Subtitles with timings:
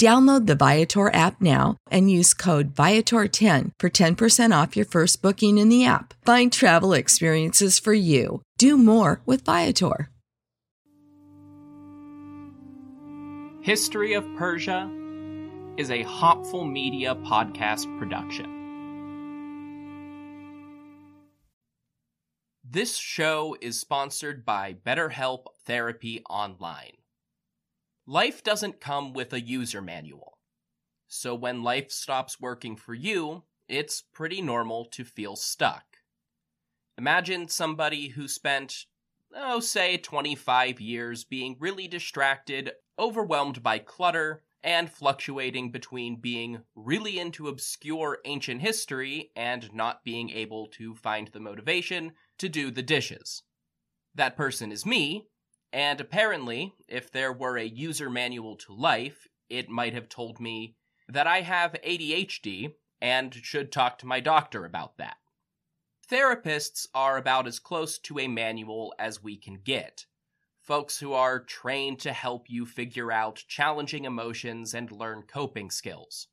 [0.00, 5.58] Download the Viator app now and use code Viator10 for 10% off your first booking
[5.58, 6.14] in the app.
[6.24, 8.42] Find travel experiences for you.
[8.58, 10.10] Do more with Viator.
[13.62, 14.90] History of Persia
[15.76, 18.50] is a Hopful Media podcast production.
[22.62, 26.96] This show is sponsored by BetterHelp Therapy Online.
[28.06, 30.38] Life doesn't come with a user manual.
[31.08, 35.84] So when life stops working for you, it's pretty normal to feel stuck.
[36.98, 38.84] Imagine somebody who spent,
[39.34, 47.18] oh, say 25 years being really distracted, overwhelmed by clutter, and fluctuating between being really
[47.18, 52.82] into obscure ancient history and not being able to find the motivation to do the
[52.82, 53.42] dishes.
[54.14, 55.26] That person is me,
[55.74, 60.76] and apparently, if there were a user manual to life, it might have told me
[61.08, 65.16] that I have ADHD and should talk to my doctor about that.
[66.08, 70.06] Therapists are about as close to a manual as we can get.
[70.62, 76.28] Folks who are trained to help you figure out challenging emotions and learn coping skills.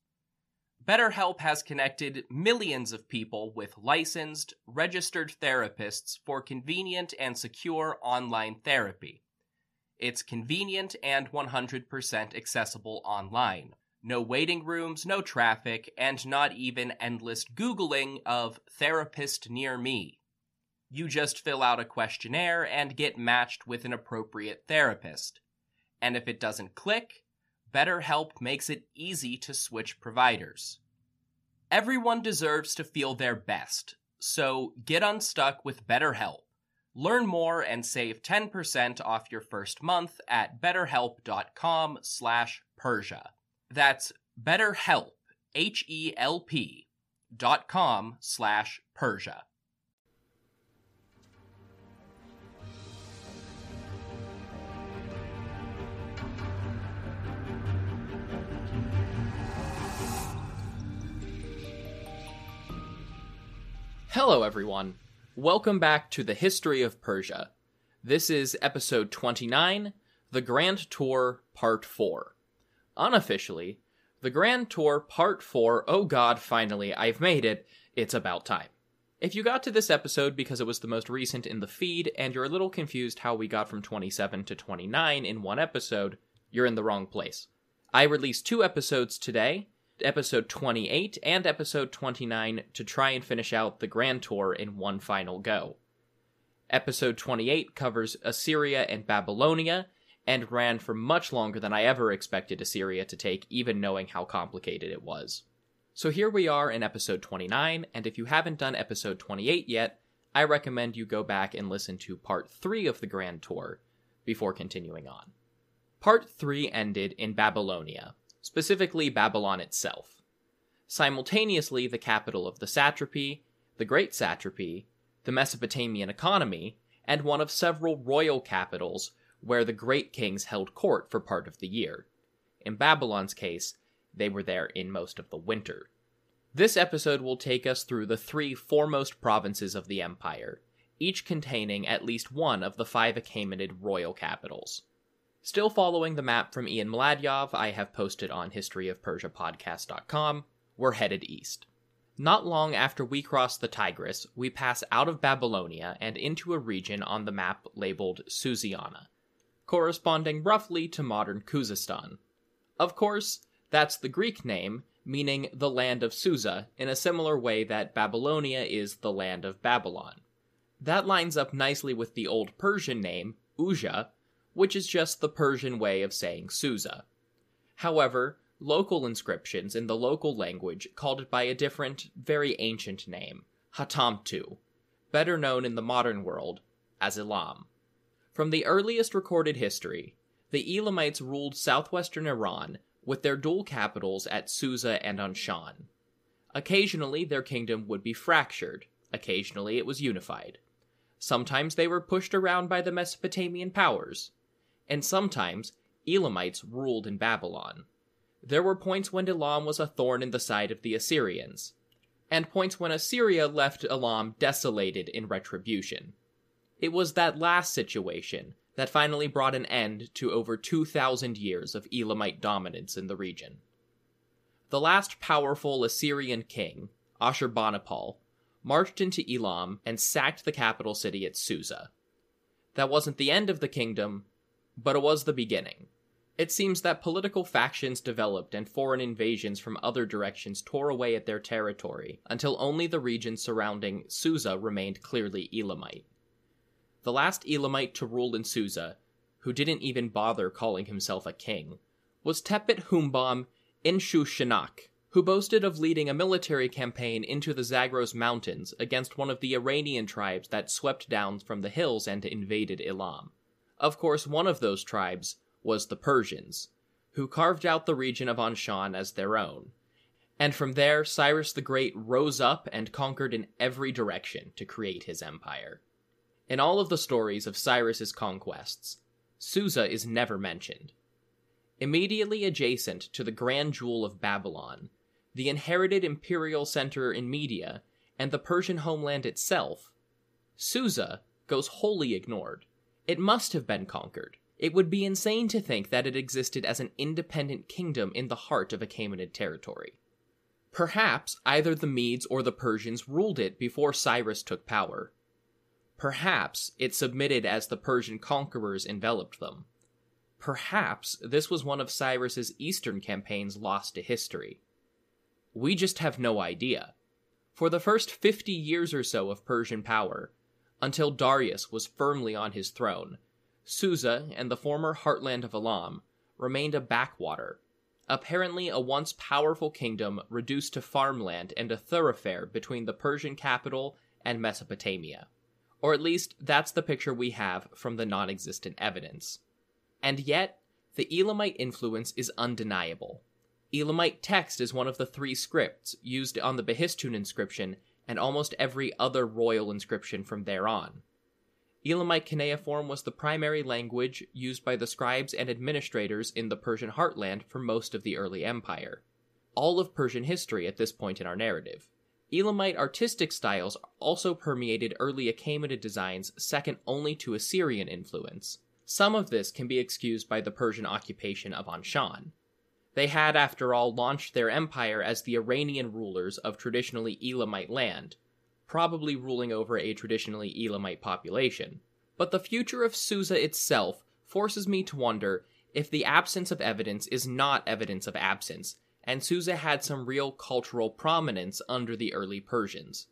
[0.85, 8.57] BetterHelp has connected millions of people with licensed, registered therapists for convenient and secure online
[8.63, 9.23] therapy.
[10.01, 13.75] It's convenient and 100% accessible online.
[14.01, 20.17] No waiting rooms, no traffic, and not even endless Googling of therapist near me.
[20.89, 25.39] You just fill out a questionnaire and get matched with an appropriate therapist.
[26.01, 27.23] And if it doesn't click,
[27.71, 30.79] BetterHelp makes it easy to switch providers.
[31.69, 36.39] Everyone deserves to feel their best, so get unstuck with BetterHelp.
[36.93, 43.29] Learn more and save 10% off your first month at betterhelp.com slash Persia.
[43.69, 44.11] That's
[44.41, 45.11] betterhelp,
[45.55, 46.87] H-E-L-P
[47.35, 49.43] dot com slash Persia.
[64.09, 64.95] Hello, everyone.
[65.37, 67.51] Welcome back to the History of Persia.
[68.03, 69.93] This is episode 29,
[70.29, 72.35] The Grand Tour, Part 4.
[72.97, 73.79] Unofficially,
[74.19, 78.67] The Grand Tour, Part 4, oh god, finally, I've made it, it's about time.
[79.21, 82.11] If you got to this episode because it was the most recent in the feed
[82.17, 86.17] and you're a little confused how we got from 27 to 29 in one episode,
[86.51, 87.47] you're in the wrong place.
[87.93, 89.69] I released two episodes today,
[90.03, 94.99] episode 28 and episode 29 to try and finish out the Grand Tour in one
[94.99, 95.77] final go.
[96.69, 99.87] Episode 28 covers Assyria and Babylonia
[100.25, 104.23] and ran for much longer than I ever expected Assyria to take, even knowing how
[104.23, 105.43] complicated it was.
[105.93, 109.99] So here we are in episode 29, and if you haven't done episode 28 yet,
[110.33, 113.81] I recommend you go back and listen to part 3 of the Grand Tour
[114.23, 115.31] before continuing on.
[115.99, 120.21] Part 3 ended in Babylonia, specifically Babylon itself.
[120.87, 123.43] Simultaneously, the capital of the satrapy,
[123.77, 124.85] the Great Satrapy,
[125.23, 131.09] the Mesopotamian economy, and one of several royal capitals where the great kings held court
[131.09, 132.05] for part of the year.
[132.61, 133.75] In Babylon's case,
[134.13, 135.89] they were there in most of the winter.
[136.53, 140.61] This episode will take us through the three foremost provinces of the empire,
[140.99, 144.83] each containing at least one of the five Achaemenid royal capitals.
[145.43, 150.43] Still following the map from Ian Mladjov I have posted on historyofpersiapodcast.com,
[150.77, 151.65] we're headed east.
[152.15, 156.59] Not long after we cross the Tigris, we pass out of Babylonia and into a
[156.59, 159.07] region on the map labeled Susiana,
[159.65, 162.19] corresponding roughly to modern Khuzestan.
[162.79, 163.39] Of course,
[163.71, 168.61] that's the Greek name, meaning the land of Susa, in a similar way that Babylonia
[168.61, 170.21] is the land of Babylon.
[170.79, 174.09] That lines up nicely with the old Persian name, Uja,
[174.53, 177.05] which is just the Persian way of saying Susa.
[177.75, 183.45] However, local inscriptions in the local language called it by a different, very ancient name,
[183.75, 184.57] Hatamtu,
[185.11, 186.59] better known in the modern world
[186.99, 187.65] as Elam.
[188.33, 190.15] From the earliest recorded history,
[190.51, 195.85] the Elamites ruled southwestern Iran with their dual capitals at Susa and Anshan.
[196.53, 200.59] Occasionally, their kingdom would be fractured, occasionally, it was unified.
[201.17, 204.31] Sometimes they were pushed around by the Mesopotamian powers,
[204.91, 205.71] and sometimes
[206.05, 207.85] Elamites ruled in Babylon.
[208.43, 211.73] There were points when Elam was a thorn in the side of the Assyrians,
[212.29, 216.11] and points when Assyria left Elam desolated in retribution.
[216.79, 221.87] It was that last situation that finally brought an end to over 2,000 years of
[221.93, 223.59] Elamite dominance in the region.
[224.71, 226.89] The last powerful Assyrian king,
[227.21, 228.17] Ashurbanipal,
[228.61, 231.91] marched into Elam and sacked the capital city at Susa.
[232.73, 234.25] That wasn't the end of the kingdom,
[234.77, 235.87] but it was the beginning.
[236.37, 241.25] It seems that political factions developed and foreign invasions from other directions tore away at
[241.25, 246.05] their territory until only the region surrounding Susa remained clearly Elamite.
[247.03, 248.97] The last Elamite to rule in Susa,
[249.39, 251.79] who didn't even bother calling himself a king,
[252.23, 253.47] was Tepet Humbam
[253.83, 259.41] Inshushinak, who boasted of leading a military campaign into the Zagros Mountains against one of
[259.41, 263.31] the Iranian tribes that swept down from the hills and invaded Elam.
[263.81, 266.67] Of course, one of those tribes was the Persians,
[267.13, 269.71] who carved out the region of Anshan as their own.
[270.37, 275.05] And from there, Cyrus the Great rose up and conquered in every direction to create
[275.05, 275.81] his empire.
[276.47, 278.97] In all of the stories of Cyrus's conquests,
[279.39, 280.93] Susa is never mentioned.
[281.79, 284.91] Immediately adjacent to the grand jewel of Babylon,
[285.33, 287.81] the inherited imperial center in Media,
[288.19, 289.91] and the Persian homeland itself,
[290.55, 292.65] Susa goes wholly ignored.
[293.07, 294.37] It must have been conquered.
[294.57, 298.35] It would be insane to think that it existed as an independent kingdom in the
[298.35, 299.93] heart of Achaemenid territory.
[300.71, 305.11] Perhaps either the Medes or the Persians ruled it before Cyrus took power.
[305.97, 309.65] Perhaps it submitted as the Persian conquerors enveloped them.
[310.39, 314.59] Perhaps this was one of Cyrus's eastern campaigns lost to history.
[315.53, 316.93] We just have no idea.
[317.53, 320.31] For the first 50 years or so of Persian power,
[320.81, 323.17] until Darius was firmly on his throne,
[323.63, 326.01] Susa and the former heartland of Elam
[326.37, 327.59] remained a backwater,
[328.09, 333.95] apparently a once powerful kingdom reduced to farmland and a thoroughfare between the Persian capital
[334.25, 335.27] and Mesopotamia.
[335.81, 339.39] Or at least that's the picture we have from the non existent evidence.
[340.01, 340.59] And yet,
[340.95, 343.21] the Elamite influence is undeniable.
[343.73, 347.77] Elamite text is one of the three scripts used on the Behistun inscription
[348.07, 351.01] and almost every other royal inscription from there on.
[351.85, 356.91] Elamite cuneiform was the primary language used by the scribes and administrators in the Persian
[356.91, 359.01] heartland for most of the early empire.
[359.55, 361.89] All of Persian history at this point in our narrative.
[362.31, 368.59] Elamite artistic styles also permeated early Achaemenid designs second only to Assyrian influence.
[368.85, 372.31] Some of this can be excused by the Persian occupation of Anshan.
[372.93, 378.17] They had, after all, launched their empire as the Iranian rulers of traditionally Elamite land,
[378.67, 381.79] probably ruling over a traditionally Elamite population.
[382.17, 387.07] But the future of Susa itself forces me to wonder if the absence of evidence
[387.07, 392.39] is not evidence of absence, and Susa had some real cultural prominence under the early
[392.39, 393.07] Persians.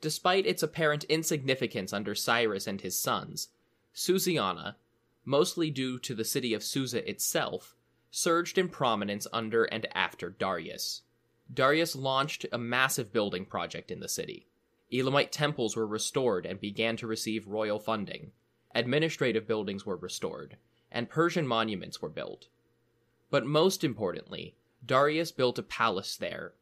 [0.00, 3.48] Despite its apparent insignificance under Cyrus and his sons,
[3.94, 4.76] Susiana,
[5.24, 7.76] mostly due to the city of Susa itself,
[8.10, 11.02] surged in prominence under and after Darius.
[11.52, 14.46] Darius launched a massive building project in the city.
[14.92, 18.32] Elamite temples were restored and began to receive royal funding.
[18.74, 20.56] Administrative buildings were restored,
[20.90, 22.48] and Persian monuments were built.
[23.30, 26.52] But most importantly, Darius built a palace there.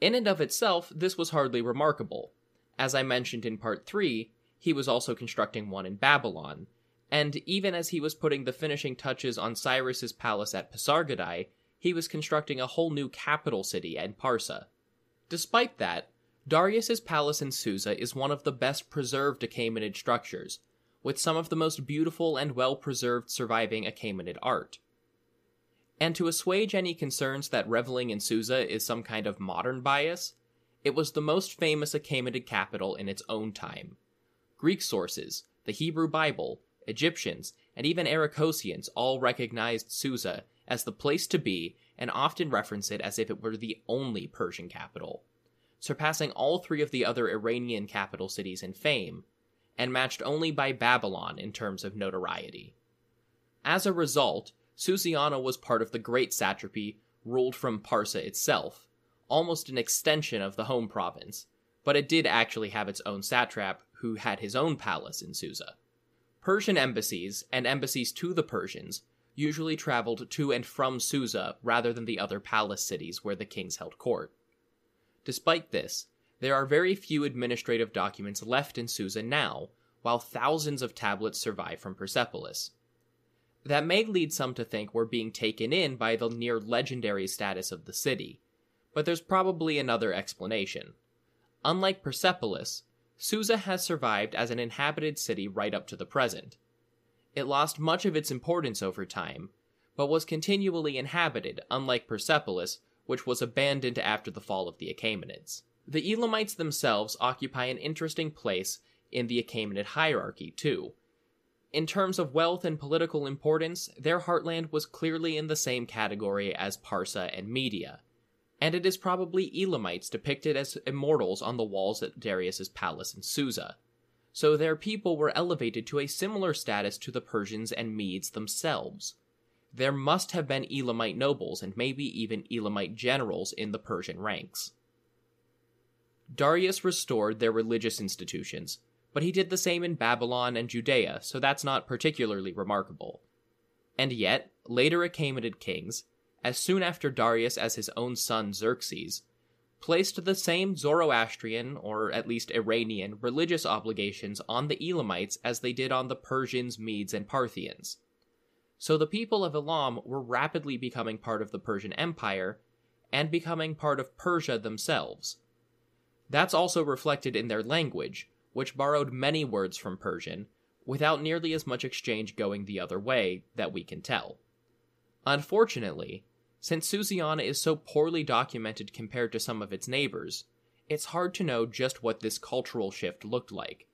[0.00, 2.32] In and of itself, this was hardly remarkable.
[2.78, 6.66] As I mentioned in part 3, he was also constructing one in Babylon,
[7.12, 11.92] and even as he was putting the finishing touches on Cyrus's palace at Pasargadae, he
[11.92, 14.64] was constructing a whole new capital city at Parsa.
[15.28, 16.08] Despite that,
[16.48, 20.60] Darius's palace in Susa is one of the best preserved Achaemenid structures,
[21.02, 24.78] with some of the most beautiful and well preserved surviving Achaemenid art.
[26.00, 30.32] And to assuage any concerns that reveling in Susa is some kind of modern bias,
[30.82, 33.98] it was the most famous Achaemenid capital in its own time.
[34.56, 41.26] Greek sources, the Hebrew Bible, Egyptians, and even Arachosians all recognized Susa as the place
[41.28, 45.22] to be and often reference it as if it were the only Persian capital,
[45.80, 49.24] surpassing all three of the other Iranian capital cities in fame,
[49.78, 52.74] and matched only by Babylon in terms of notoriety.
[53.64, 58.88] As a result, Susiana was part of the Great Satrapy ruled from Parsa itself,
[59.28, 61.46] almost an extension of the home province,
[61.84, 65.76] but it did actually have its own satrap who had his own palace in Susa.
[66.42, 69.02] Persian embassies, and embassies to the Persians,
[69.34, 73.76] usually traveled to and from Susa rather than the other palace cities where the kings
[73.76, 74.32] held court.
[75.24, 76.06] Despite this,
[76.40, 79.68] there are very few administrative documents left in Susa now,
[80.02, 82.72] while thousands of tablets survive from Persepolis.
[83.64, 87.70] That may lead some to think we're being taken in by the near legendary status
[87.70, 88.40] of the city,
[88.92, 90.94] but there's probably another explanation.
[91.64, 92.82] Unlike Persepolis,
[93.24, 96.56] Susa has survived as an inhabited city right up to the present.
[97.36, 99.50] It lost much of its importance over time,
[99.94, 105.62] but was continually inhabited, unlike Persepolis, which was abandoned after the fall of the Achaemenids.
[105.86, 108.80] The Elamites themselves occupy an interesting place
[109.12, 110.94] in the Achaemenid hierarchy, too.
[111.72, 116.52] In terms of wealth and political importance, their heartland was clearly in the same category
[116.56, 118.00] as Parsa and Media
[118.62, 123.20] and it is probably Elamites depicted as immortals on the walls at Darius's palace in
[123.20, 123.74] Susa.
[124.32, 129.14] So their people were elevated to a similar status to the Persians and Medes themselves.
[129.74, 134.70] There must have been Elamite nobles and maybe even Elamite generals in the Persian ranks.
[136.32, 138.78] Darius restored their religious institutions,
[139.12, 143.22] but he did the same in Babylon and Judea, so that's not particularly remarkable.
[143.98, 146.04] And yet, later Achaemenid kings,
[146.44, 149.22] as soon after Darius as his own son Xerxes,
[149.80, 155.72] placed the same Zoroastrian, or at least Iranian, religious obligations on the Elamites as they
[155.72, 157.98] did on the Persians, Medes, and Parthians.
[158.78, 162.58] So the people of Elam were rapidly becoming part of the Persian Empire
[163.12, 165.36] and becoming part of Persia themselves.
[166.30, 170.46] That's also reflected in their language, which borrowed many words from Persian,
[170.86, 174.38] without nearly as much exchange going the other way that we can tell.
[175.26, 176.24] Unfortunately,
[176.62, 180.44] since Susiana is so poorly documented compared to some of its neighbors,
[180.88, 183.88] it's hard to know just what this cultural shift looked like.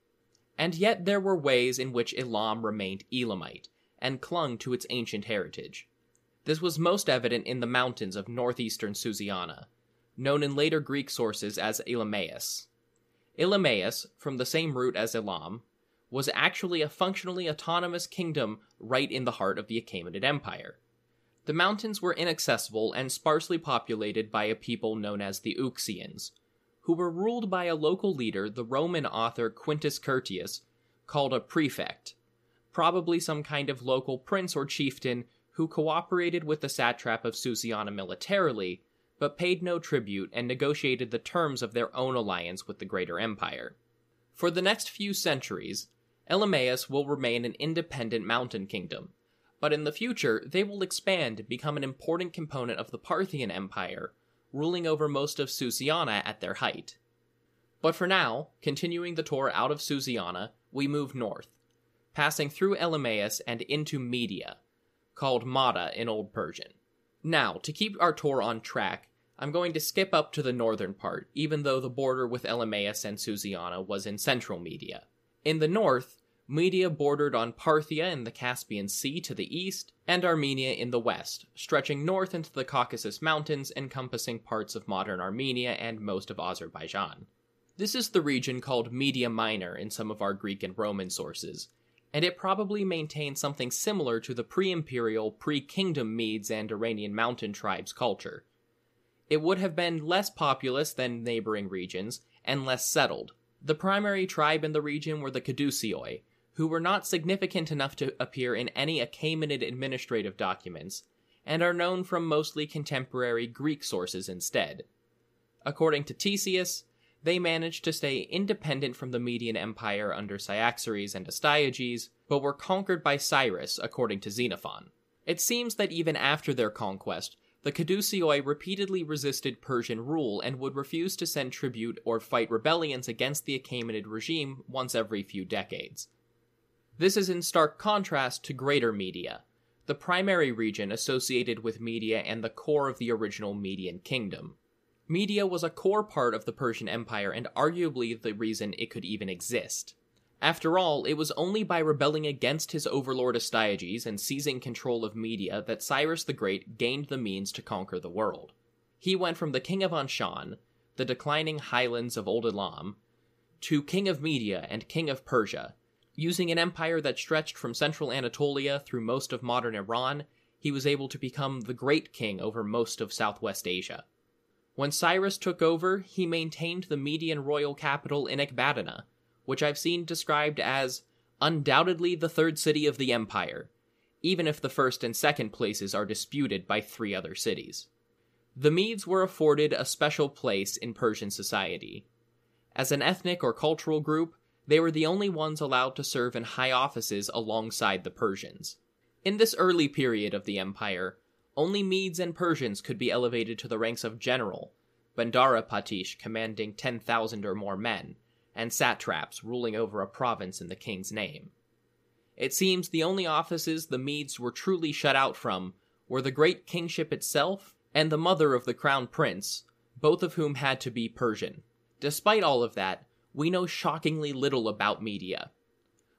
[0.55, 5.25] And yet there were ways in which Elam remained Elamite, and clung to its ancient
[5.25, 5.87] heritage.
[6.45, 9.65] This was most evident in the mountains of northeastern Susiana,
[10.15, 12.67] known in later Greek sources as Elymais.
[13.39, 15.63] Elymais, from the same root as Elam,
[16.11, 20.77] was actually a functionally autonomous kingdom right in the heart of the Achaemenid Empire.
[21.49, 26.29] The mountains were inaccessible and sparsely populated by a people known as the Uxians,
[26.81, 30.61] who were ruled by a local leader the Roman author Quintus Curtius
[31.07, 32.13] called a prefect,
[32.71, 37.91] probably some kind of local prince or chieftain who cooperated with the satrap of Susiana
[37.91, 38.83] militarily,
[39.17, 43.19] but paid no tribute and negotiated the terms of their own alliance with the greater
[43.19, 43.75] empire.
[44.35, 45.87] For the next few centuries,
[46.29, 49.13] Elymais will remain an independent mountain kingdom,
[49.59, 53.51] but in the future they will expand and become an important component of the Parthian
[53.51, 54.13] Empire,
[54.53, 56.97] ruling over most of Susiana at their height.
[57.81, 61.47] But for now, continuing the tour out of Susiana, we move north,
[62.13, 64.57] passing through Elymais and into Media,
[65.15, 66.73] called Mada in Old Persian.
[67.23, 70.93] Now, to keep our tour on track, I'm going to skip up to the northern
[70.93, 75.03] part, even though the border with Elymais and Susiana was in central Media.
[75.45, 76.18] In the north,
[76.51, 80.99] Media bordered on Parthia in the Caspian Sea to the east, and Armenia in the
[80.99, 86.39] west, stretching north into the Caucasus Mountains, encompassing parts of modern Armenia and most of
[86.39, 87.27] Azerbaijan.
[87.77, 91.67] This is the region called Media Minor in some of our Greek and Roman sources,
[92.11, 97.13] and it probably maintained something similar to the pre imperial, pre kingdom Medes and Iranian
[97.13, 98.43] mountain tribes culture.
[99.29, 103.33] It would have been less populous than neighboring regions and less settled.
[103.61, 106.21] The primary tribe in the region were the Caduceoi,
[106.59, 111.03] who were not significant enough to appear in any Achaemenid administrative documents,
[111.45, 114.83] and are known from mostly contemporary Greek sources instead.
[115.65, 116.83] According to Ctesias,
[117.23, 122.51] they managed to stay independent from the Median Empire under Cyaxares and Astyages, but were
[122.51, 124.89] conquered by Cyrus, according to Xenophon.
[125.25, 130.75] It seems that even after their conquest, the Caduceoi repeatedly resisted Persian rule and would
[130.75, 136.09] refuse to send tribute or fight rebellions against the Achaemenid regime once every few decades.
[136.99, 139.43] This is in stark contrast to Greater Media,
[139.85, 144.55] the primary region associated with Media and the core of the original Median kingdom.
[145.07, 149.05] Media was a core part of the Persian Empire and arguably the reason it could
[149.05, 149.95] even exist.
[150.41, 155.15] After all, it was only by rebelling against his overlord Astyages and seizing control of
[155.15, 158.51] Media that Cyrus the Great gained the means to conquer the world.
[158.97, 160.57] He went from the king of Anshan,
[160.97, 162.97] the declining highlands of Old Elam,
[163.61, 165.75] to king of Media and king of Persia.
[166.19, 170.25] Using an empire that stretched from central Anatolia through most of modern Iran,
[170.59, 174.03] he was able to become the great king over most of southwest Asia.
[174.75, 179.03] When Cyrus took over, he maintained the Median royal capital in Ecbatana,
[179.45, 181.03] which I've seen described as
[181.39, 183.69] undoubtedly the third city of the empire,
[184.21, 187.87] even if the first and second places are disputed by three other cities.
[188.57, 192.03] The Medes were afforded a special place in Persian society.
[192.75, 194.35] As an ethnic or cultural group,
[194.69, 198.77] they were the only ones allowed to serve in high offices alongside the Persians.
[199.25, 201.17] In this early period of the empire,
[201.57, 204.71] only Medes and Persians could be elevated to the ranks of general,
[205.17, 208.15] Bandara Patish commanding 10,000 or more men,
[208.53, 211.49] and satraps ruling over a province in the king's name.
[212.37, 215.73] It seems the only offices the Medes were truly shut out from
[216.07, 219.63] were the great kingship itself and the mother of the crown prince,
[219.99, 221.63] both of whom had to be Persian.
[221.99, 223.07] Despite all of that,
[223.39, 225.49] we know shockingly little about Media.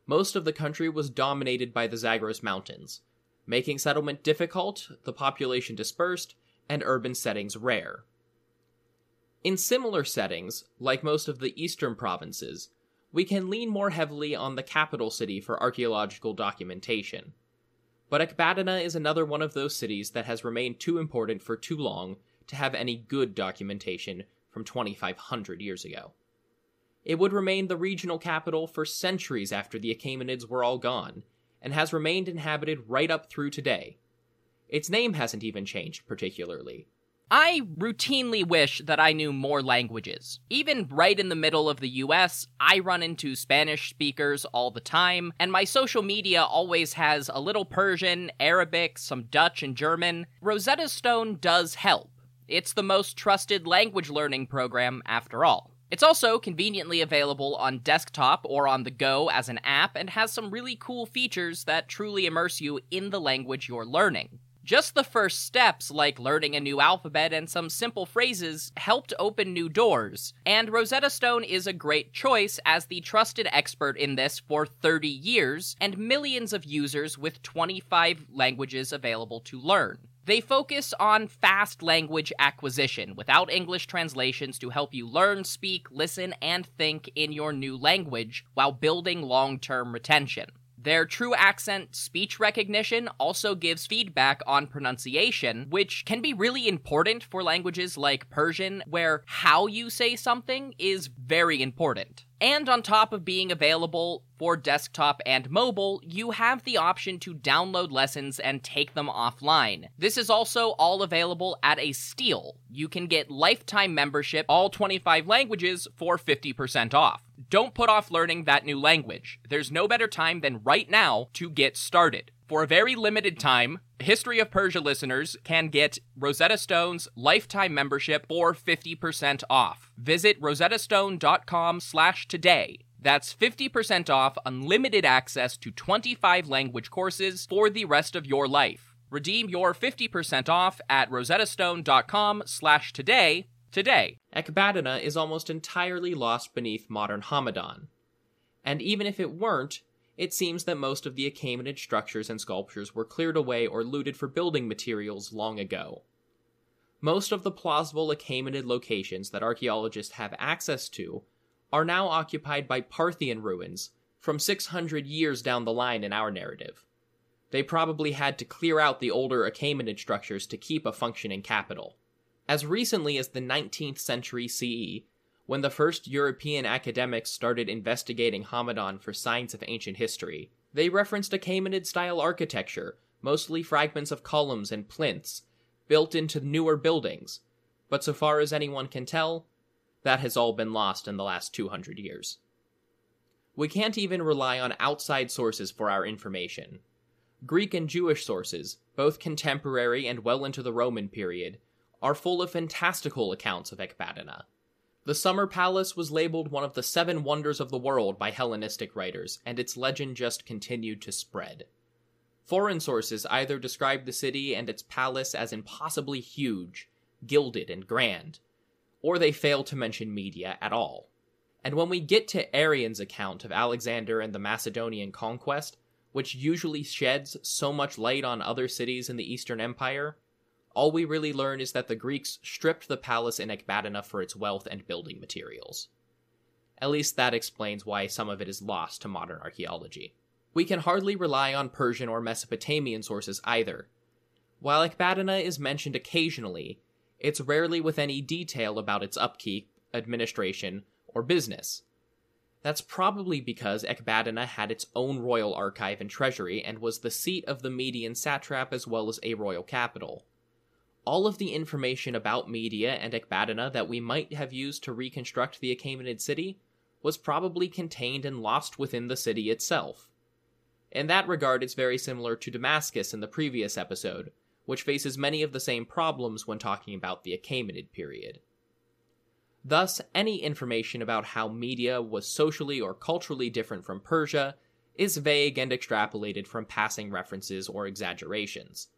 [0.06, 3.02] Most of the country was dominated by the Zagros Mountains,
[3.46, 6.34] making settlement difficult, the population dispersed,
[6.66, 8.04] and urban settings rare.
[9.44, 12.70] In similar settings, like most of the eastern provinces,
[13.12, 17.34] we can lean more heavily on the capital city for archaeological documentation.
[18.08, 21.76] But Ecbatana is another one of those cities that has remained too important for too
[21.76, 26.12] long to have any good documentation from 2500 years ago.
[27.04, 31.22] It would remain the regional capital for centuries after the Achaemenids were all gone,
[31.62, 33.98] and has remained inhabited right up through today.
[34.68, 36.86] Its name hasn't even changed particularly.
[37.32, 40.40] I routinely wish that I knew more languages.
[40.50, 44.80] Even right in the middle of the US, I run into Spanish speakers all the
[44.80, 50.26] time, and my social media always has a little Persian, Arabic, some Dutch, and German.
[50.40, 52.10] Rosetta Stone does help.
[52.48, 55.69] It's the most trusted language learning program after all.
[55.90, 60.32] It's also conveniently available on desktop or on the go as an app and has
[60.32, 64.38] some really cool features that truly immerse you in the language you're learning.
[64.62, 69.52] Just the first steps, like learning a new alphabet and some simple phrases, helped open
[69.52, 74.38] new doors, and Rosetta Stone is a great choice as the trusted expert in this
[74.38, 79.98] for 30 years and millions of users with 25 languages available to learn.
[80.30, 86.36] They focus on fast language acquisition without English translations to help you learn, speak, listen,
[86.40, 90.46] and think in your new language while building long term retention.
[90.78, 97.24] Their true accent speech recognition also gives feedback on pronunciation, which can be really important
[97.24, 102.24] for languages like Persian, where how you say something is very important.
[102.40, 107.34] And on top of being available for desktop and mobile, you have the option to
[107.34, 109.88] download lessons and take them offline.
[109.98, 112.56] This is also all available at a steal.
[112.70, 117.22] You can get lifetime membership, all 25 languages, for 50% off.
[117.50, 119.38] Don't put off learning that new language.
[119.48, 122.30] There's no better time than right now to get started.
[122.50, 128.26] For a very limited time, History of Persia listeners can get Rosetta Stone's lifetime membership
[128.26, 129.92] for 50% off.
[129.96, 132.80] Visit rosettastone.com slash today.
[133.00, 138.96] That's 50% off unlimited access to 25 language courses for the rest of your life.
[139.10, 144.16] Redeem your 50% off at rosettastone.com slash today today.
[144.34, 147.86] Ecbatana is almost entirely lost beneath modern Hamadan.
[148.64, 149.82] And even if it weren't,
[150.20, 154.18] it seems that most of the Achaemenid structures and sculptures were cleared away or looted
[154.18, 156.02] for building materials long ago.
[157.00, 161.22] Most of the plausible Achaemenid locations that archaeologists have access to
[161.72, 166.84] are now occupied by Parthian ruins from 600 years down the line in our narrative.
[167.50, 171.96] They probably had to clear out the older Achaemenid structures to keep a functioning capital.
[172.46, 175.06] As recently as the 19th century CE,
[175.50, 181.34] when the first European academics started investigating Hamadan for signs of ancient history, they referenced
[181.34, 185.42] a Achaemenid style architecture, mostly fragments of columns and plinths,
[185.88, 187.40] built into newer buildings,
[187.88, 189.48] but so far as anyone can tell,
[190.04, 192.38] that has all been lost in the last 200 years.
[193.56, 196.78] We can't even rely on outside sources for our information.
[197.44, 201.58] Greek and Jewish sources, both contemporary and well into the Roman period,
[202.00, 204.44] are full of fantastical accounts of Ecbatana.
[205.10, 208.94] The Summer Palace was labeled one of the seven wonders of the world by Hellenistic
[208.94, 211.64] writers, and its legend just continued to spread.
[212.44, 216.88] Foreign sources either describe the city and its palace as impossibly huge,
[217.26, 218.38] gilded, and grand,
[219.02, 221.08] or they fail to mention media at all.
[221.64, 225.76] And when we get to Arrian's account of Alexander and the Macedonian conquest,
[226.12, 230.18] which usually sheds so much light on other cities in the Eastern Empire,
[230.72, 234.36] all we really learn is that the Greeks stripped the palace in Ecbatana for its
[234.36, 235.88] wealth and building materials.
[236.78, 240.14] At least that explains why some of it is lost to modern archaeology.
[240.54, 243.88] We can hardly rely on Persian or Mesopotamian sources either.
[244.60, 246.80] While Ecbatana is mentioned occasionally,
[247.18, 251.82] it's rarely with any detail about its upkeep, administration, or business.
[252.62, 257.44] That's probably because Ecbatana had its own royal archive and treasury and was the seat
[257.46, 260.24] of the Median satrap as well as a royal capital
[261.04, 265.60] all of the information about Media and Ecbatana that we might have used to reconstruct
[265.60, 266.58] the Achaemenid city
[267.02, 270.08] was probably contained and lost within the city itself.
[270.92, 274.32] In that regard, it's very similar to Damascus in the previous episode,
[274.66, 278.40] which faces many of the same problems when talking about the Achaemenid period.
[279.64, 284.56] Thus, any information about how Media was socially or culturally different from Persia
[284.96, 288.88] is vague and extrapolated from passing references or exaggerations.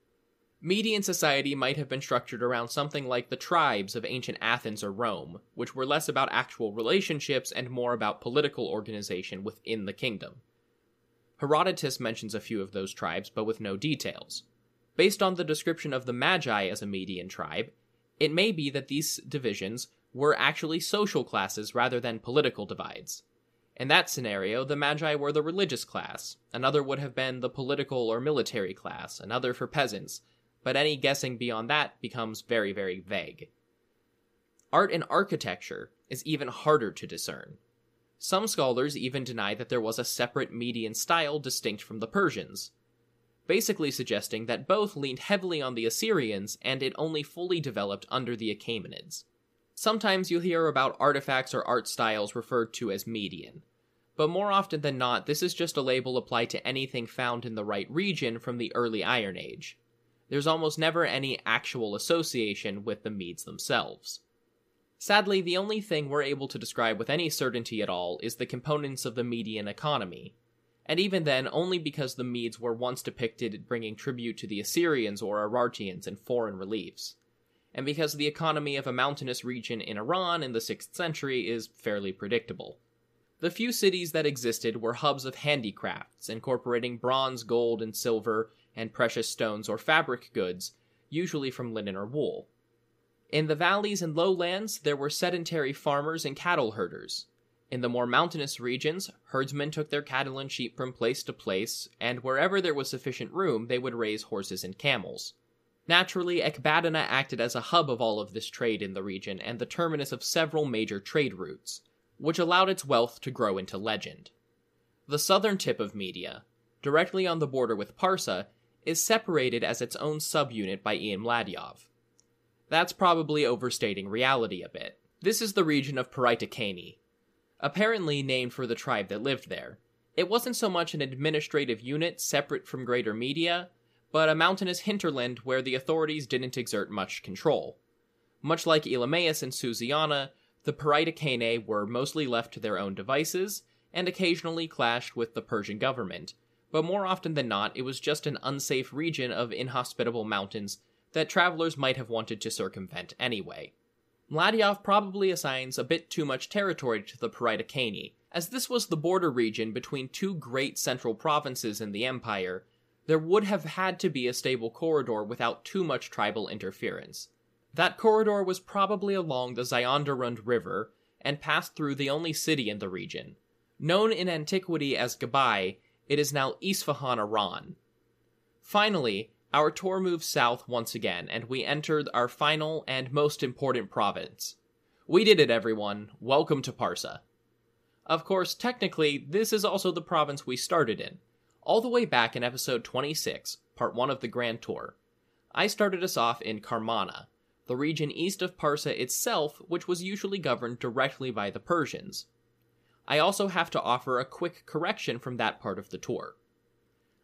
[0.64, 4.92] Median society might have been structured around something like the tribes of ancient Athens or
[4.92, 10.37] Rome, which were less about actual relationships and more about political organization within the kingdom.
[11.38, 14.44] Herodotus mentions a few of those tribes, but with no details.
[14.94, 17.72] Based on the description of the Magi as a Median tribe,
[18.20, 23.25] it may be that these divisions were actually social classes rather than political divides.
[23.75, 28.09] In that scenario, the Magi were the religious class, another would have been the political
[28.09, 30.20] or military class, another for peasants,
[30.62, 33.48] but any guessing beyond that becomes very, very vague.
[34.72, 37.59] Art and architecture is even harder to discern.
[38.18, 42.70] Some scholars even deny that there was a separate Median style distinct from the Persians,
[43.46, 48.37] basically suggesting that both leaned heavily on the Assyrians and it only fully developed under
[48.37, 49.25] the Achaemenids.
[49.75, 53.62] Sometimes you'll hear about artifacts or art styles referred to as Median,
[54.16, 57.57] but more often than not, this is just a label applied to anything found in
[57.57, 59.77] the right region from the early Iron Age
[60.28, 64.20] there's almost never any actual association with the Medes themselves.
[64.98, 68.46] Sadly, the only thing we're able to describe with any certainty at all is the
[68.46, 70.35] components of the Median economy,
[70.87, 75.20] and even then only because the Medes were once depicted bringing tribute to the Assyrians
[75.20, 77.16] or Urartians in foreign reliefs,
[77.74, 81.66] and because the economy of a mountainous region in Iran in the 6th century is
[81.66, 82.78] fairly predictable.
[83.40, 88.92] The few cities that existed were hubs of handicrafts, incorporating bronze, gold, and silver and
[88.92, 90.72] precious stones or fabric goods,
[91.11, 92.48] usually from linen or wool.
[93.30, 97.26] In the valleys and lowlands, there were sedentary farmers and cattle herders.
[97.70, 101.88] In the more mountainous regions, herdsmen took their cattle and sheep from place to place,
[101.98, 105.32] and wherever there was sufficient room, they would raise horses and camels.
[105.88, 109.58] Naturally, Ecbatana acted as a hub of all of this trade in the region and
[109.58, 111.80] the terminus of several major trade routes,
[112.18, 114.30] which allowed its wealth to grow into legend.
[115.08, 116.44] The southern tip of Media,
[116.82, 118.46] directly on the border with Parsa,
[118.85, 121.87] is separated as its own subunit by Ian Mladjov.
[122.68, 124.99] That's probably overstating reality a bit.
[125.21, 126.97] This is the region of Paraitokani,
[127.61, 129.79] apparently named for the tribe that lived there,
[130.16, 133.71] It wasn't so much an administrative unit separate from greater Media,
[134.11, 137.79] but a mountainous hinterland where the authorities didn't exert much control.
[138.42, 140.31] Much like Elymais and Susiana,
[140.64, 145.79] the Paridicane were mostly left to their own devices and occasionally clashed with the Persian
[145.79, 146.35] government,
[146.72, 150.78] but more often than not, it was just an unsafe region of inhospitable mountains
[151.12, 153.72] that travelers might have wanted to circumvent anyway.
[154.30, 158.96] Mladjov probably assigns a bit too much territory to the Paridicane, as this was the
[158.96, 162.64] border region between two great central provinces in the empire.
[163.06, 167.28] There would have had to be a stable corridor without too much tribal interference.
[167.74, 172.78] That corridor was probably along the Zayanderud River and passed through the only city in
[172.78, 173.37] the region.
[173.78, 175.76] Known in antiquity as Gabai,
[176.12, 177.75] it is now Isfahan, Iran.
[178.61, 183.90] Finally, our tour moves south once again, and we entered our final and most important
[183.90, 184.57] province.
[185.07, 186.11] We did it, everyone.
[186.20, 187.20] Welcome to Parsa.
[188.05, 191.16] Of course, technically, this is also the province we started in,
[191.62, 194.96] all the way back in episode 26, part 1 of the Grand Tour.
[195.55, 197.25] I started us off in Karmana,
[197.68, 202.27] the region east of Parsa itself, which was usually governed directly by the Persians.
[203.06, 206.36] I also have to offer a quick correction from that part of the tour.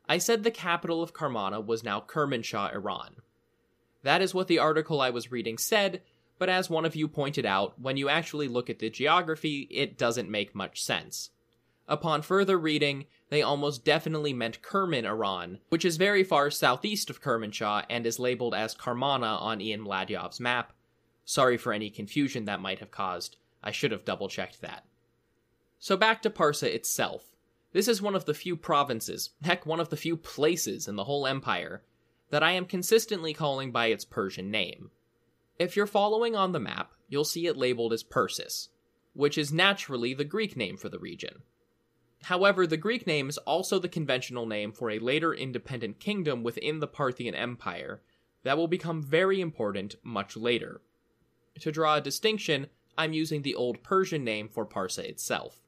[0.09, 3.17] I said the capital of Karmana was now Kermanshah, Iran.
[4.03, 6.03] That is what the article I was reading said,
[6.39, 9.99] but as one of you pointed out, when you actually look at the geography, it
[9.99, 11.31] doesn't make much sense.
[11.89, 17.23] Upon further reading, they almost definitely meant Kerman, Iran, which is very far southeast of
[17.23, 20.73] Kermanshah and is labeled as Karmana on Ian Mladjov's map.
[21.25, 23.37] Sorry for any confusion that might have caused.
[23.63, 24.85] I should have double checked that.
[25.79, 27.37] So back to Parsa itself.
[27.73, 31.05] This is one of the few provinces, heck, one of the few places in the
[31.05, 31.83] whole empire,
[32.31, 34.91] that I am consistently calling by its Persian name.
[35.59, 38.69] If you're following on the map, you'll see it labeled as Persis,
[39.13, 41.43] which is naturally the Greek name for the region.
[42.25, 46.81] However, the Greek name is also the conventional name for a later independent kingdom within
[46.81, 48.03] the Parthian Empire
[48.43, 50.81] that will become very important much later.
[51.61, 55.61] To draw a distinction, I'm using the Old Persian name for Parsa itself.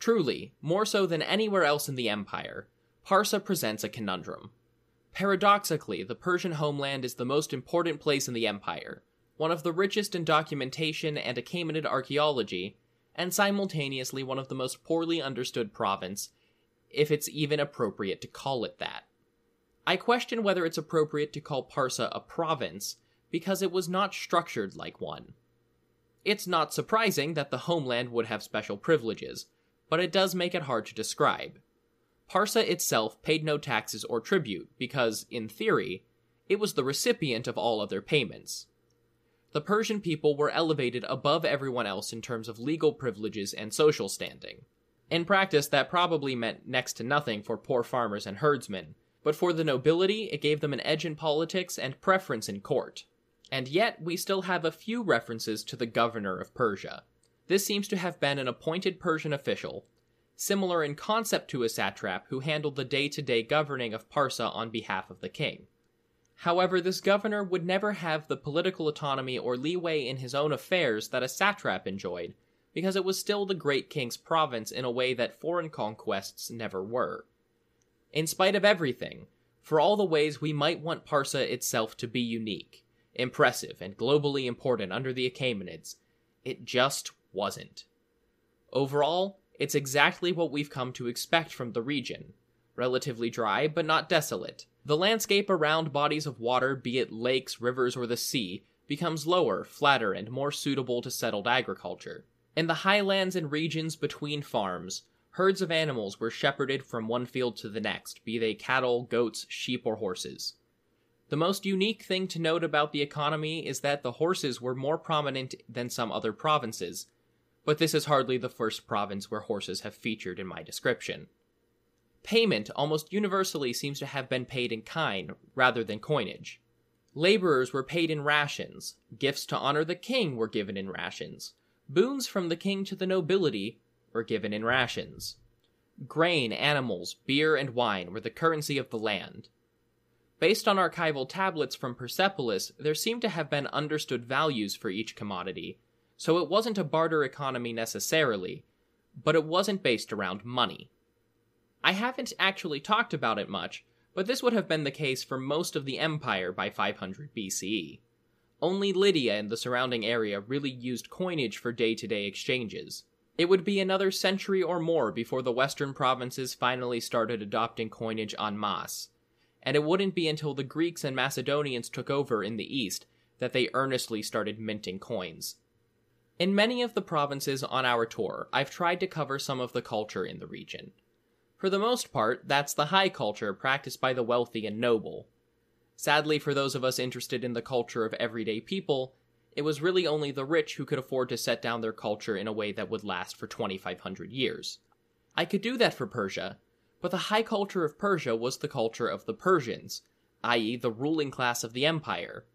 [0.00, 2.66] Truly, more so than anywhere else in the empire,
[3.06, 4.50] Parsa presents a conundrum.
[5.12, 9.02] Paradoxically, the Persian homeland is the most important place in the empire,
[9.36, 12.78] one of the richest in documentation and Achaemenid archaeology,
[13.14, 16.30] and simultaneously one of the most poorly understood province,
[16.88, 19.04] if it's even appropriate to call it that.
[19.86, 22.96] I question whether it's appropriate to call Parsa a province,
[23.30, 25.34] because it was not structured like one.
[26.24, 29.46] It's not surprising that the homeland would have special privileges,
[29.90, 31.58] but it does make it hard to describe.
[32.30, 36.04] Parsa itself paid no taxes or tribute because, in theory,
[36.48, 38.66] it was the recipient of all other payments.
[39.52, 44.08] The Persian people were elevated above everyone else in terms of legal privileges and social
[44.08, 44.62] standing.
[45.10, 49.52] In practice, that probably meant next to nothing for poor farmers and herdsmen, but for
[49.52, 53.04] the nobility, it gave them an edge in politics and preference in court.
[53.50, 57.02] And yet, we still have a few references to the governor of Persia.
[57.50, 59.84] This seems to have been an appointed Persian official,
[60.36, 64.54] similar in concept to a satrap who handled the day to day governing of Parsa
[64.54, 65.66] on behalf of the king.
[66.36, 71.08] However, this governor would never have the political autonomy or leeway in his own affairs
[71.08, 72.34] that a satrap enjoyed,
[72.72, 76.84] because it was still the great king's province in a way that foreign conquests never
[76.84, 77.24] were.
[78.12, 79.26] In spite of everything,
[79.60, 82.84] for all the ways we might want Parsa itself to be unique,
[83.16, 85.96] impressive, and globally important under the Achaemenids,
[86.44, 87.84] it just wasn't.
[88.72, 92.32] Overall, it's exactly what we've come to expect from the region
[92.76, 94.64] relatively dry, but not desolate.
[94.86, 99.64] The landscape around bodies of water, be it lakes, rivers, or the sea, becomes lower,
[99.64, 102.24] flatter, and more suitable to settled agriculture.
[102.56, 107.56] In the highlands and regions between farms, herds of animals were shepherded from one field
[107.58, 110.54] to the next, be they cattle, goats, sheep, or horses.
[111.28, 114.98] The most unique thing to note about the economy is that the horses were more
[114.98, 117.06] prominent than some other provinces,
[117.64, 121.28] but this is hardly the first province where horses have featured in my description.
[122.22, 126.60] Payment almost universally seems to have been paid in kind rather than coinage.
[127.14, 131.54] Laborers were paid in rations, gifts to honor the king were given in rations,
[131.88, 133.80] boons from the king to the nobility
[134.12, 135.36] were given in rations.
[136.06, 139.48] Grain, animals, beer, and wine were the currency of the land.
[140.38, 145.14] Based on archival tablets from Persepolis, there seem to have been understood values for each
[145.14, 145.78] commodity,
[146.20, 148.62] so it wasn't a barter economy necessarily,
[149.24, 150.90] but it wasn't based around money.
[151.82, 155.38] I haven't actually talked about it much, but this would have been the case for
[155.38, 158.00] most of the empire by 500 BCE.
[158.60, 163.04] Only Lydia and the surrounding area really used coinage for day to day exchanges.
[163.38, 168.34] It would be another century or more before the western provinces finally started adopting coinage
[168.38, 169.08] en masse,
[169.62, 173.06] and it wouldn't be until the Greeks and Macedonians took over in the east
[173.38, 175.56] that they earnestly started minting coins.
[176.40, 179.82] In many of the provinces on our tour, I've tried to cover some of the
[179.82, 180.92] culture in the region.
[181.58, 185.28] For the most part, that's the high culture practiced by the wealthy and noble.
[185.96, 189.12] Sadly, for those of us interested in the culture of everyday people,
[189.54, 192.48] it was really only the rich who could afford to set down their culture in
[192.48, 194.78] a way that would last for 2,500 years.
[195.36, 196.56] I could do that for Persia,
[197.02, 200.00] but the high culture of Persia was the culture of the Persians,
[200.42, 202.46] i.e., the ruling class of the empire.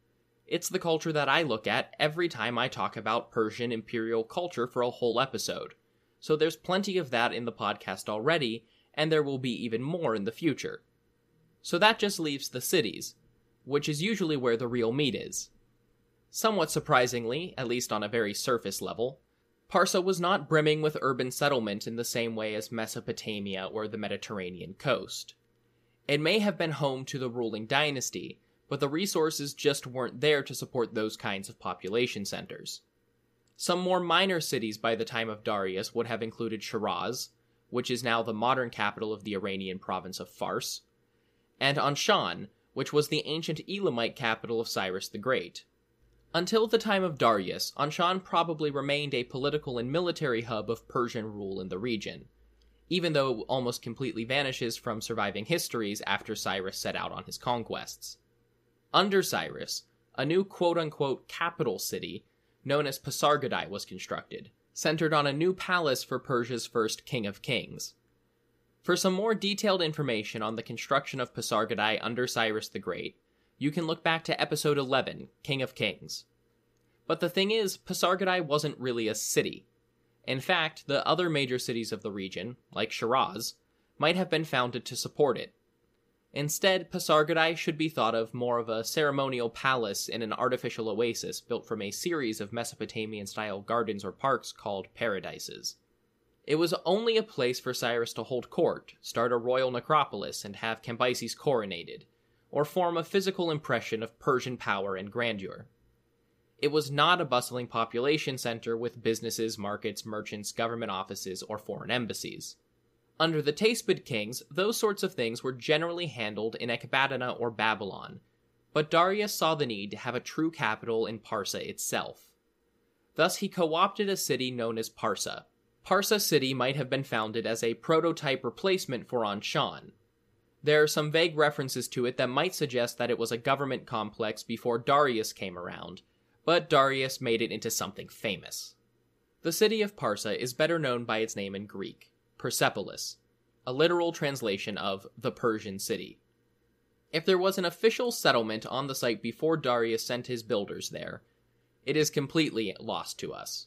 [0.47, 4.67] It's the culture that I look at every time I talk about Persian imperial culture
[4.67, 5.73] for a whole episode.
[6.19, 10.15] So there's plenty of that in the podcast already, and there will be even more
[10.15, 10.83] in the future.
[11.61, 13.15] So that just leaves the cities,
[13.63, 15.49] which is usually where the real meat is.
[16.29, 19.19] Somewhat surprisingly, at least on a very surface level,
[19.67, 23.97] Parsa was not brimming with urban settlement in the same way as Mesopotamia or the
[23.97, 25.33] Mediterranean coast.
[26.07, 30.41] It may have been home to the ruling dynasty, but the resources just weren't there
[30.43, 32.81] to support those kinds of population centers.
[33.57, 37.29] Some more minor cities by the time of Darius would have included Shiraz,
[37.69, 40.81] which is now the modern capital of the Iranian province of Fars,
[41.59, 45.63] and Anshan, which was the ancient Elamite capital of Cyrus the Great.
[46.33, 51.31] Until the time of Darius, Anshan probably remained a political and military hub of Persian
[51.31, 52.25] rule in the region,
[52.89, 57.37] even though it almost completely vanishes from surviving histories after Cyrus set out on his
[57.37, 58.17] conquests.
[58.95, 59.83] Under Cyrus,
[60.17, 62.23] a new quote unquote capital city,
[62.63, 67.41] known as Pasargadae, was constructed, centered on a new palace for Persia's first king of
[67.41, 67.95] kings.
[68.81, 73.17] For some more detailed information on the construction of Pasargadae under Cyrus the Great,
[73.57, 76.23] you can look back to episode 11, King of Kings.
[77.05, 79.65] But the thing is, Pasargadae wasn't really a city.
[80.25, 83.55] In fact, the other major cities of the region, like Shiraz,
[83.97, 85.53] might have been founded to support it.
[86.35, 91.39] Instead, Pasargadae should be thought of more of a ceremonial palace in an artificial oasis
[91.39, 95.77] built from a series of Mesopotamian style gardens or parks called paradises.
[96.45, 100.57] It was only a place for Cyrus to hold court, start a royal necropolis, and
[100.57, 102.03] have Cambyses coronated,
[102.51, 105.67] or form a physical impression of Persian power and grandeur.
[106.59, 111.91] It was not a bustling population center with businesses, markets, merchants, government offices, or foreign
[111.91, 112.57] embassies.
[113.19, 118.19] Under the Teispid kings, those sorts of things were generally handled in Ecbatana or Babylon,
[118.73, 122.29] but Darius saw the need to have a true capital in Parsa itself.
[123.15, 125.45] Thus, he co opted a city known as Parsa.
[125.85, 129.91] Parsa City might have been founded as a prototype replacement for Anshan,
[130.65, 133.85] there are some vague references to it that might suggest that it was a government
[133.85, 136.01] complex before Darius came around,
[136.43, 138.73] but Darius made it into something famous.
[139.43, 142.11] The city of Parsa is better known by its name in Greek,
[142.45, 143.17] Persepolis,
[143.65, 146.19] a literal translation of the Persian city.
[147.11, 151.23] If there was an official settlement on the site before Darius sent his builders there,
[151.87, 153.65] it is completely lost to us.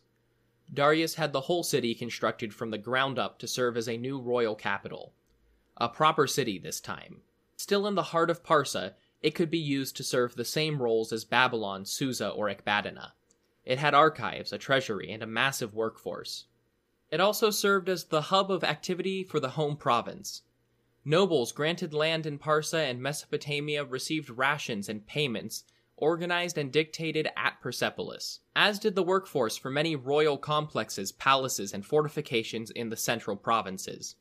[0.72, 4.20] Darius had the whole city constructed from the ground up to serve as a new
[4.20, 5.12] royal capital,
[5.76, 7.22] a proper city this time.
[7.56, 11.12] Still in the heart of Parsa, it could be used to serve the same roles
[11.12, 13.10] as Babylon, Susa, or Ecbatana.
[13.64, 16.44] It had archives, a treasury, and a massive workforce.
[17.10, 20.42] It also served as the hub of activity for the home province.
[21.04, 25.64] Nobles granted land in Parsa and Mesopotamia received rations and payments,
[25.96, 31.86] organized and dictated at Persepolis, as did the workforce for many royal complexes, palaces, and
[31.86, 34.16] fortifications in the central provinces.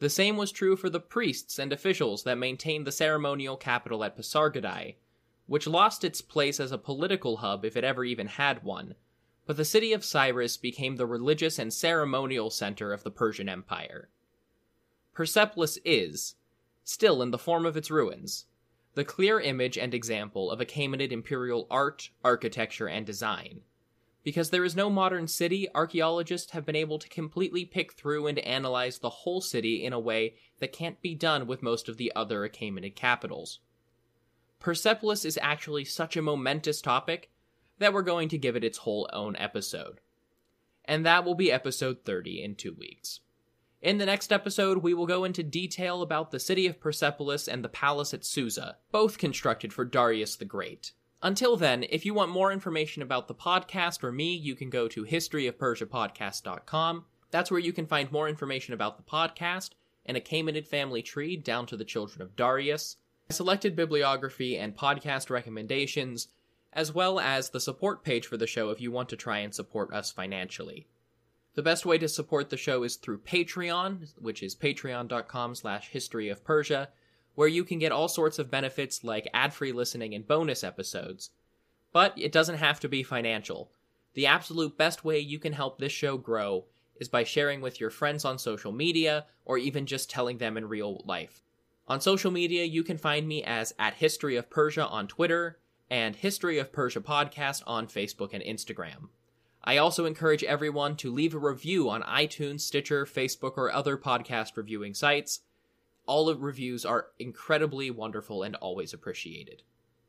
[0.00, 4.16] The same was true for the priests and officials that maintained the ceremonial capital at
[4.16, 4.96] Pasargadae,
[5.46, 8.96] which lost its place as a political hub if it ever even had one,
[9.46, 14.08] but the city of Cyrus became the religious and ceremonial center of the Persian Empire.
[15.12, 16.36] Persepolis is,
[16.84, 18.46] still in the form of its ruins,
[18.94, 23.62] the clear image and example of Achaemenid imperial art, architecture, and design,
[24.22, 28.38] because there is no modern city, archaeologists have been able to completely pick through and
[28.40, 32.12] analyze the whole city in a way that can't be done with most of the
[32.14, 33.58] other Achaemenid capitals.
[34.60, 37.31] Persepolis is actually such a momentous topic
[37.78, 40.00] that we're going to give it its whole own episode.
[40.84, 43.20] And that will be episode 30 in two weeks.
[43.80, 47.64] In the next episode, we will go into detail about the city of Persepolis and
[47.64, 50.92] the palace at Susa, both constructed for Darius the Great.
[51.20, 54.86] Until then, if you want more information about the podcast or me, you can go
[54.88, 57.04] to historyofpersiapodcast.com.
[57.30, 59.70] That's where you can find more information about the podcast
[60.04, 62.96] and Achaemenid family tree down to the children of Darius,
[63.30, 66.28] selected bibliography and podcast recommendations,
[66.72, 69.54] as well as the support page for the show if you want to try and
[69.54, 70.86] support us financially.
[71.54, 76.30] The best way to support the show is through Patreon, which is patreon.com slash history
[76.30, 76.88] of Persia,
[77.34, 81.30] where you can get all sorts of benefits like ad-free listening and bonus episodes.
[81.92, 83.70] But it doesn't have to be financial.
[84.14, 86.64] The absolute best way you can help this show grow
[86.96, 90.68] is by sharing with your friends on social media or even just telling them in
[90.68, 91.42] real life.
[91.88, 95.58] On social media, you can find me as at History of Persia on Twitter
[95.92, 99.10] and History of Persia Podcast on Facebook and Instagram.
[99.62, 104.56] I also encourage everyone to leave a review on iTunes, Stitcher, Facebook, or other podcast
[104.56, 105.40] reviewing sites.
[106.06, 109.64] All of reviews are incredibly wonderful and always appreciated.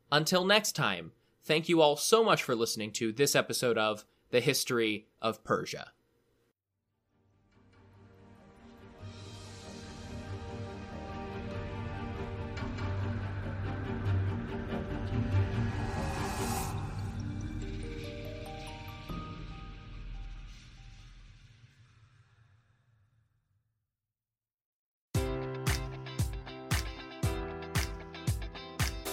[0.09, 1.11] Until next time,
[1.43, 5.91] thank you all so much for listening to this episode of The History of Persia.